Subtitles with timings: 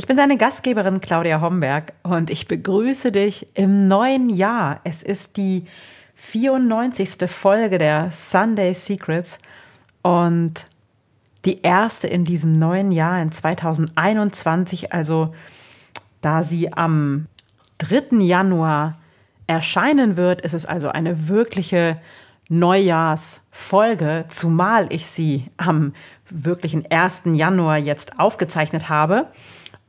[0.00, 4.80] Ich bin deine Gastgeberin Claudia Homberg und ich begrüße dich im neuen Jahr.
[4.82, 5.66] Es ist die
[6.14, 7.28] 94.
[7.28, 9.36] Folge der Sunday Secrets
[10.00, 10.64] und
[11.44, 15.34] die erste in diesem neuen Jahr in 2021, also
[16.22, 17.26] da sie am
[17.76, 18.24] 3.
[18.24, 18.96] Januar
[19.46, 22.00] erscheinen wird, ist es also eine wirkliche
[22.48, 25.92] Neujahrsfolge, zumal ich sie am
[26.30, 27.24] wirklichen 1.
[27.34, 29.26] Januar jetzt aufgezeichnet habe.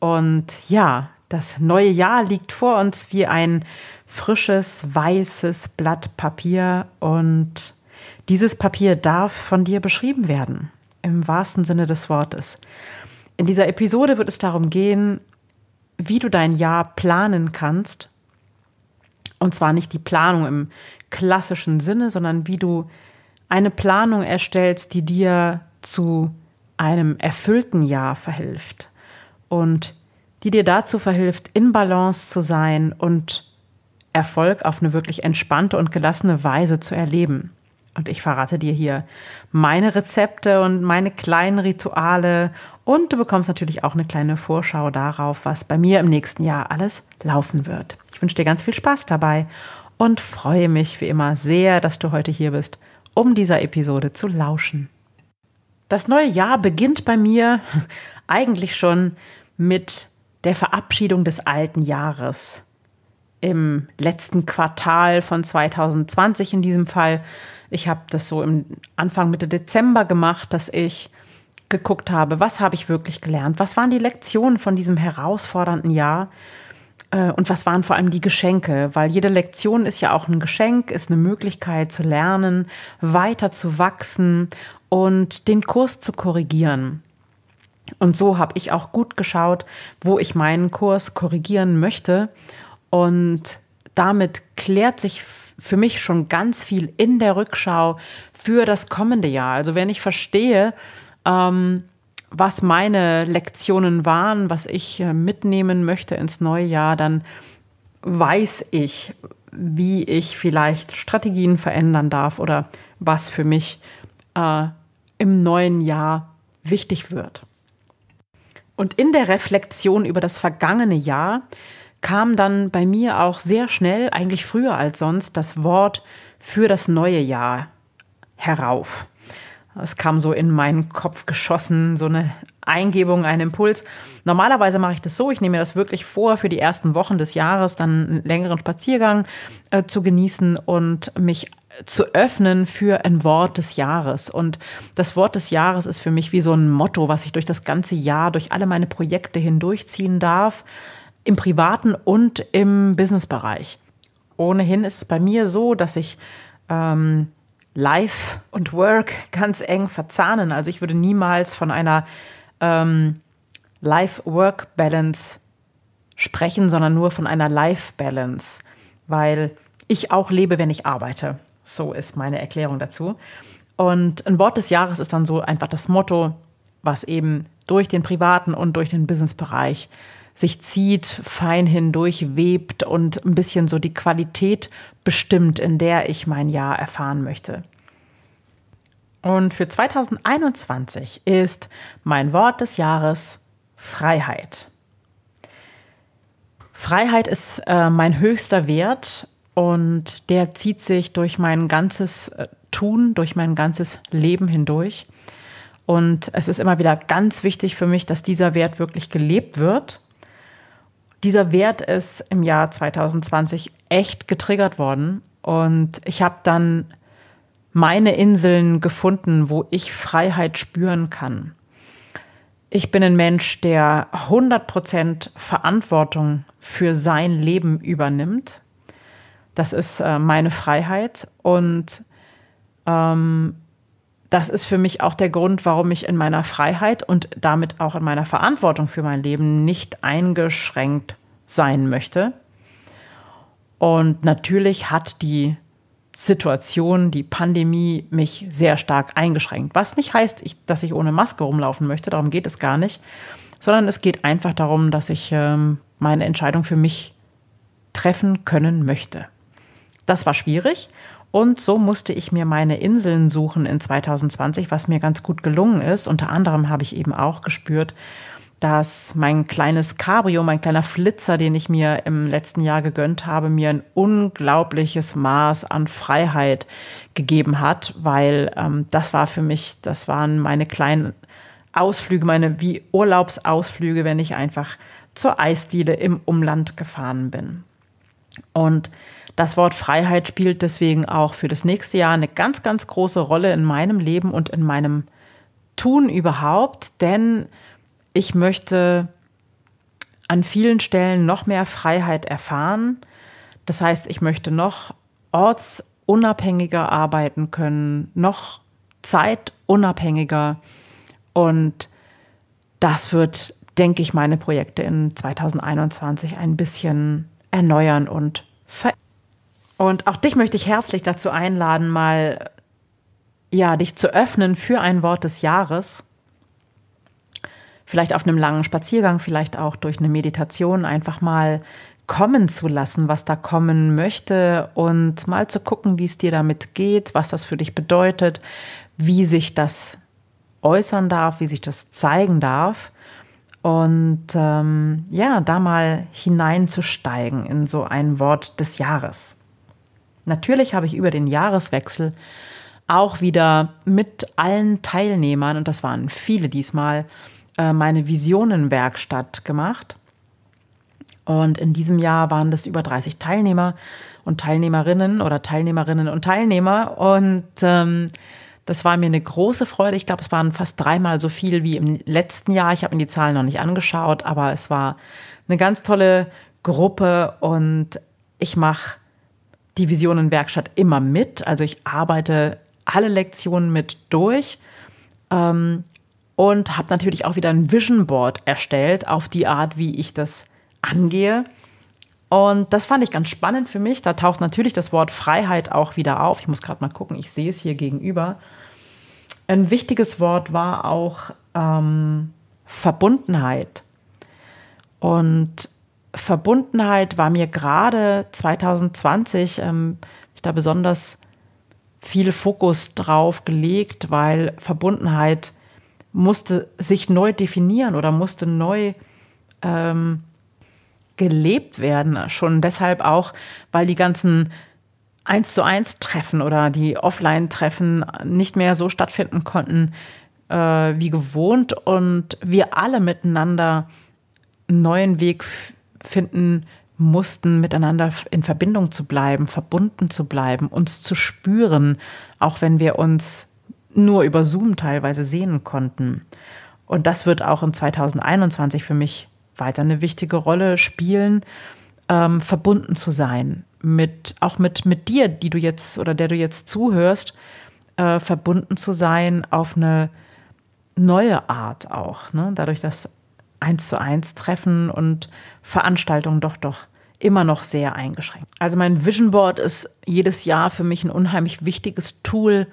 [0.02, 3.64] Und ja, das neue Jahr liegt vor uns wie ein
[4.08, 7.76] frisches, weißes Blatt Papier und
[8.28, 10.72] dieses Papier darf von dir beschrieben werden,
[11.04, 12.58] im wahrsten Sinne des Wortes.
[13.38, 15.22] In dieser Episode wird es darum gehen,
[16.00, 18.10] wie du dein Jahr planen kannst.
[19.38, 20.70] Und zwar nicht die Planung im
[21.12, 22.90] klassischen Sinne, sondern wie du
[23.50, 26.34] eine Planung erstellst, die dir zu
[26.78, 28.91] einem erfüllten Jahr verhilft
[29.52, 29.94] und
[30.44, 33.46] die dir dazu verhilft, in Balance zu sein und
[34.14, 37.52] Erfolg auf eine wirklich entspannte und gelassene Weise zu erleben.
[37.94, 39.04] Und ich verrate dir hier
[39.52, 42.52] meine Rezepte und meine kleinen Rituale.
[42.86, 46.72] Und du bekommst natürlich auch eine kleine Vorschau darauf, was bei mir im nächsten Jahr
[46.72, 47.98] alles laufen wird.
[48.14, 49.48] Ich wünsche dir ganz viel Spaß dabei
[49.98, 52.80] und freue mich wie immer sehr, dass du heute hier bist,
[53.14, 54.90] um dieser Episode zu lauschen.
[55.90, 57.60] Das neue Jahr beginnt bei mir
[58.28, 59.18] eigentlich schon
[59.62, 60.10] mit
[60.44, 62.64] der Verabschiedung des alten Jahres.
[63.42, 67.24] Im letzten Quartal von 2020 in diesem Fall.
[67.70, 71.10] Ich habe das so im Anfang Mitte Dezember gemacht, dass ich
[71.70, 73.60] geguckt habe, was habe ich wirklich gelernt?
[73.60, 76.30] Was waren die Lektionen von diesem herausfordernden Jahr?
[77.12, 78.90] Äh, und was waren vor allem die Geschenke?
[78.94, 82.68] Weil jede Lektion ist ja auch ein Geschenk, ist eine Möglichkeit zu lernen,
[83.00, 84.50] weiter zu wachsen
[84.90, 87.04] und den Kurs zu korrigieren.
[88.00, 89.66] Und so habe ich auch gut geschaut,
[90.02, 92.30] wo ich meinen Kurs korrigieren möchte.
[92.90, 93.60] Und
[93.96, 97.98] damit klärt sich für mich schon ganz viel in der Rückschau
[98.34, 99.54] für das kommende Jahr.
[99.54, 100.74] Also wenn ich verstehe,
[101.26, 101.84] ähm,
[102.32, 107.24] was meine Lektionen waren, was ich äh, mitnehmen möchte ins neue Jahr, dann
[108.02, 109.14] weiß ich,
[109.52, 112.70] wie ich vielleicht Strategien verändern darf oder
[113.00, 113.82] was für mich
[114.34, 114.68] äh,
[115.18, 117.44] im neuen Jahr wichtig wird.
[118.82, 121.44] Und in der Reflexion über das vergangene Jahr
[122.02, 126.04] kam dann bei mir auch sehr schnell, eigentlich früher als sonst, das Wort
[126.40, 127.68] für das neue Jahr
[128.38, 129.06] herauf.
[129.80, 132.32] Es kam so in meinen Kopf geschossen, so eine
[132.62, 133.84] Eingebung, ein Impuls.
[134.26, 137.20] Normalerweise mache ich das so, ich nehme mir das wirklich vor, für die ersten Wochen
[137.20, 139.28] des Jahres dann einen längeren Spaziergang
[139.70, 141.52] äh, zu genießen und mich
[141.86, 144.30] zu öffnen für ein Wort des Jahres.
[144.30, 144.60] Und
[144.96, 147.64] das Wort des Jahres ist für mich wie so ein Motto, was ich durch das
[147.64, 150.64] ganze Jahr, durch alle meine Projekte hindurchziehen darf,
[151.24, 153.78] im privaten und im Businessbereich.
[154.38, 156.18] Ohnehin ist es bei mir so, dass ich
[156.70, 157.28] ähm,
[157.74, 160.52] Life und Work ganz eng verzahnen.
[160.52, 162.06] Also ich würde niemals von einer
[162.60, 163.22] ähm,
[163.82, 165.40] Life-Work-Balance
[166.16, 168.60] sprechen, sondern nur von einer Life-Balance,
[169.08, 169.52] weil
[169.88, 171.40] ich auch lebe, wenn ich arbeite.
[171.64, 173.16] So ist meine Erklärung dazu.
[173.76, 176.36] Und ein Wort des Jahres ist dann so einfach das Motto,
[176.84, 179.90] was eben durch den privaten und durch den Businessbereich
[180.34, 184.70] sich zieht, fein hindurch webt und ein bisschen so die Qualität
[185.04, 187.64] bestimmt, in der ich mein Jahr erfahren möchte.
[189.22, 191.70] Und für 2021 ist
[192.04, 193.40] mein Wort des Jahres
[193.76, 194.70] Freiheit.
[196.74, 203.14] Freiheit ist äh, mein höchster Wert und der zieht sich durch mein ganzes äh, Tun,
[203.14, 205.08] durch mein ganzes Leben hindurch.
[205.86, 210.00] Und es ist immer wieder ganz wichtig für mich, dass dieser Wert wirklich gelebt wird.
[211.24, 215.22] Dieser Wert ist im Jahr 2020 echt getriggert worden.
[215.42, 216.94] Und ich habe dann
[217.74, 221.54] meine Inseln gefunden, wo ich Freiheit spüren kann.
[222.70, 228.62] Ich bin ein Mensch, der 100% Verantwortung für sein Leben übernimmt
[229.56, 231.28] das ist äh, meine Freiheit.
[231.42, 232.04] Und
[232.86, 233.56] ähm,
[234.30, 237.96] das ist für mich auch der Grund, warum ich in meiner Freiheit und damit auch
[237.96, 241.16] in meiner Verantwortung für mein Leben nicht eingeschränkt
[241.46, 242.34] sein möchte.
[243.78, 245.58] Und natürlich hat die
[246.16, 249.76] Situation, die Pandemie mich sehr stark eingeschränkt.
[249.76, 253.02] Was nicht heißt, ich, dass ich ohne Maske rumlaufen möchte, darum geht es gar nicht,
[253.60, 257.14] sondern es geht einfach darum, dass ich ähm, meine Entscheidung für mich
[257.94, 259.26] treffen können möchte.
[260.06, 260.90] Das war schwierig
[261.32, 265.82] und so musste ich mir meine Inseln suchen in 2020, was mir ganz gut gelungen
[265.82, 266.08] ist.
[266.08, 267.96] Unter anderem habe ich eben auch gespürt,
[268.60, 273.50] dass mein kleines Cabrio, mein kleiner Flitzer, den ich mir im letzten Jahr gegönnt habe,
[273.50, 276.68] mir ein unglaubliches Maß an Freiheit
[277.16, 281.14] gegeben hat, weil ähm, das war für mich, das waren meine kleinen
[281.74, 284.78] Ausflüge, meine wie Urlaubsausflüge, wenn ich einfach
[285.16, 287.64] zur Eisdiele im Umland gefahren bin.
[288.54, 288.92] Und
[289.42, 293.52] das Wort Freiheit spielt deswegen auch für das nächste Jahr eine ganz, ganz große Rolle
[293.54, 295.06] in meinem Leben und in meinem
[295.76, 297.48] Tun überhaupt, denn
[298.14, 299.08] ich möchte
[300.28, 302.98] an vielen Stellen noch mehr Freiheit erfahren.
[303.66, 304.94] Das heißt, ich möchte noch
[305.32, 308.62] ortsunabhängiger arbeiten können, noch
[309.02, 310.58] zeitunabhängiger.
[311.34, 311.90] Und
[312.80, 319.01] das wird, denke ich, meine Projekte in 2021 ein bisschen erneuern und verändern.
[319.82, 322.52] Und auch dich möchte ich herzlich dazu einladen, mal
[323.50, 326.04] ja, dich zu öffnen für ein Wort des Jahres.
[327.84, 331.64] Vielleicht auf einem langen Spaziergang, vielleicht auch durch eine Meditation einfach mal
[332.06, 336.76] kommen zu lassen, was da kommen möchte und mal zu gucken, wie es dir damit
[336.76, 338.40] geht, was das für dich bedeutet,
[338.98, 339.98] wie sich das
[340.62, 342.92] äußern darf, wie sich das zeigen darf.
[343.64, 349.41] Und ähm, ja, da mal hineinzusteigen in so ein Wort des Jahres.
[350.32, 352.14] Natürlich habe ich über den Jahreswechsel
[352.88, 357.04] auch wieder mit allen Teilnehmern, und das waren viele diesmal,
[357.58, 359.98] äh, meine Visionenwerkstatt gemacht.
[361.26, 363.76] Und in diesem Jahr waren das über 30 Teilnehmer
[364.24, 366.98] und Teilnehmerinnen oder Teilnehmerinnen und Teilnehmer.
[366.98, 368.08] Und ähm,
[368.66, 369.98] das war mir eine große Freude.
[369.98, 372.72] Ich glaube, es waren fast dreimal so viel wie im letzten Jahr.
[372.72, 374.96] Ich habe mir die Zahlen noch nicht angeschaut, aber es war
[375.50, 376.32] eine ganz tolle
[376.64, 378.00] Gruppe und
[378.40, 379.01] ich mache
[379.78, 381.48] die Visionenwerkstatt immer mit.
[381.48, 384.58] Also ich arbeite alle Lektionen mit durch
[385.30, 385.84] ähm,
[386.36, 390.46] und habe natürlich auch wieder ein Vision Board erstellt auf die Art, wie ich das
[390.82, 391.46] angehe.
[392.30, 394.02] Und das fand ich ganz spannend für mich.
[394.02, 396.40] Da taucht natürlich das Wort Freiheit auch wieder auf.
[396.40, 398.40] Ich muss gerade mal gucken, ich sehe es hier gegenüber.
[399.48, 402.34] Ein wichtiges Wort war auch ähm,
[402.66, 403.84] Verbundenheit.
[405.00, 405.68] Und
[406.14, 409.98] Verbundenheit war mir gerade 2020, ähm,
[410.42, 411.20] da besonders
[412.02, 415.54] viel Fokus drauf gelegt, weil Verbundenheit
[416.14, 418.94] musste sich neu definieren oder musste neu
[419.62, 420.24] ähm,
[421.16, 422.30] gelebt werden.
[422.30, 423.34] Schon deshalb auch,
[423.72, 424.52] weil die ganzen
[425.24, 429.94] eins zu eins Treffen oder die Offline-Treffen nicht mehr so stattfinden konnten
[430.50, 430.56] äh,
[431.00, 433.88] wie gewohnt und wir alle miteinander
[434.68, 435.46] einen neuen Weg
[436.04, 436.66] finden
[436.98, 441.98] mussten, miteinander in Verbindung zu bleiben, verbunden zu bleiben, uns zu spüren,
[442.40, 443.50] auch wenn wir uns
[443.94, 446.22] nur über Zoom teilweise sehen konnten.
[446.86, 451.42] Und das wird auch in 2021 für mich weiter eine wichtige Rolle spielen,
[452.10, 456.36] ähm, verbunden zu sein, mit, auch mit, mit dir, die du jetzt oder der du
[456.36, 457.34] jetzt zuhörst,
[457.98, 460.10] äh, verbunden zu sein auf eine
[460.96, 462.34] neue Art auch.
[462.34, 462.52] Ne?
[462.54, 463.10] Dadurch, dass
[463.62, 465.30] eins zu eins Treffen und
[465.62, 466.88] Veranstaltungen doch doch
[467.20, 468.50] immer noch sehr eingeschränkt.
[468.60, 472.68] Also mein Vision Board ist jedes Jahr für mich ein unheimlich wichtiges Tool,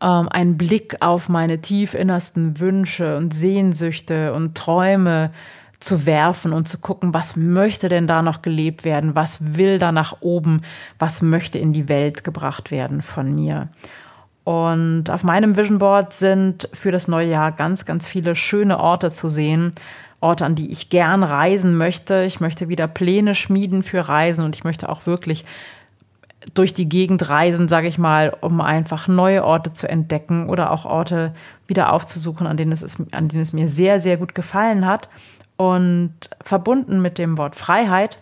[0.00, 5.30] ähm, einen Blick auf meine tief innersten Wünsche und Sehnsüchte und Träume
[5.80, 9.92] zu werfen und zu gucken, was möchte denn da noch gelebt werden, was will da
[9.92, 10.62] nach oben,
[10.98, 13.68] was möchte in die Welt gebracht werden von mir.
[14.42, 19.10] Und auf meinem Vision Board sind für das neue Jahr ganz, ganz viele schöne Orte
[19.10, 19.72] zu sehen,
[20.20, 22.24] Orte, an die ich gern reisen möchte.
[22.24, 25.44] Ich möchte wieder Pläne schmieden für Reisen und ich möchte auch wirklich
[26.54, 30.84] durch die Gegend reisen, sage ich mal, um einfach neue Orte zu entdecken oder auch
[30.84, 31.34] Orte
[31.66, 35.08] wieder aufzusuchen, an denen, es an denen es mir sehr, sehr gut gefallen hat.
[35.56, 38.18] Und verbunden mit dem Wort Freiheit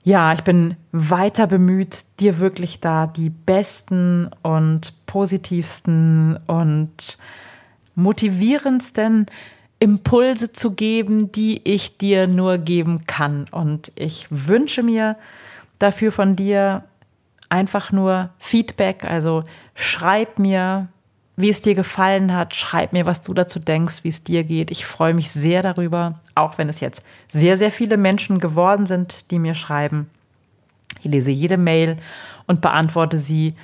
[0.08, 7.18] ja, ich bin weiter bemüht, dir wirklich da die besten und positivsten und
[7.94, 9.26] motivierendsten
[9.80, 13.48] Impulse zu geben, die ich dir nur geben kann.
[13.52, 15.18] Und ich wünsche mir
[15.78, 16.86] dafür von dir
[17.50, 19.04] einfach nur Feedback.
[19.04, 19.44] Also
[19.76, 20.88] schreib mir,
[21.38, 22.56] wie es dir gefallen hat.
[22.56, 24.72] Schreib mir, was du dazu denkst, wie es dir geht.
[24.72, 29.32] Ich freue mich sehr darüber, auch wenn es jetzt sehr, sehr viele Menschen geworden sind,
[29.32, 30.10] die mir schreiben.
[31.00, 31.98] Ich lese jede Mail
[32.48, 33.56] und beantworte sie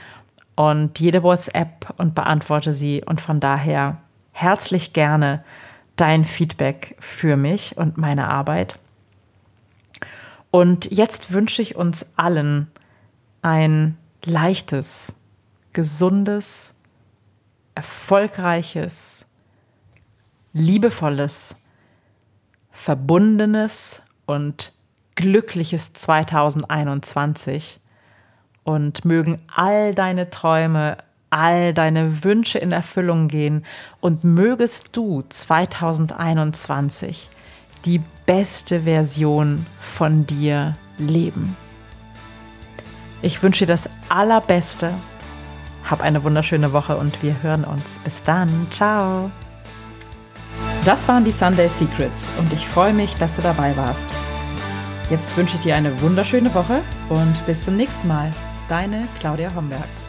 [0.55, 3.03] und jede WhatsApp und beantworte sie.
[3.03, 3.97] Und von daher
[4.31, 5.43] herzlich gerne
[5.95, 8.79] dein Feedback für mich und meine Arbeit.
[10.51, 12.67] Und jetzt wünsche ich uns allen
[13.41, 15.15] ein leichtes,
[15.73, 16.72] gesundes,
[17.75, 19.25] erfolgreiches,
[20.53, 21.55] liebevolles,
[22.71, 24.73] verbundenes und
[25.15, 27.79] glückliches 2021
[28.63, 30.97] und mögen all deine Träume,
[31.29, 33.65] all deine Wünsche in Erfüllung gehen.
[34.01, 37.29] Und mögest du 2021
[37.85, 41.55] die beste Version von dir leben.
[43.21, 44.93] Ich wünsche dir das Allerbeste
[45.89, 47.99] hab eine wunderschöne Woche und wir hören uns.
[48.03, 48.67] Bis dann.
[48.71, 49.31] Ciao.
[50.85, 54.09] Das waren die Sunday Secrets und ich freue mich, dass du dabei warst.
[55.09, 58.31] Jetzt wünsche ich dir eine wunderschöne Woche und bis zum nächsten Mal.
[58.67, 60.02] Deine Claudia Homberg.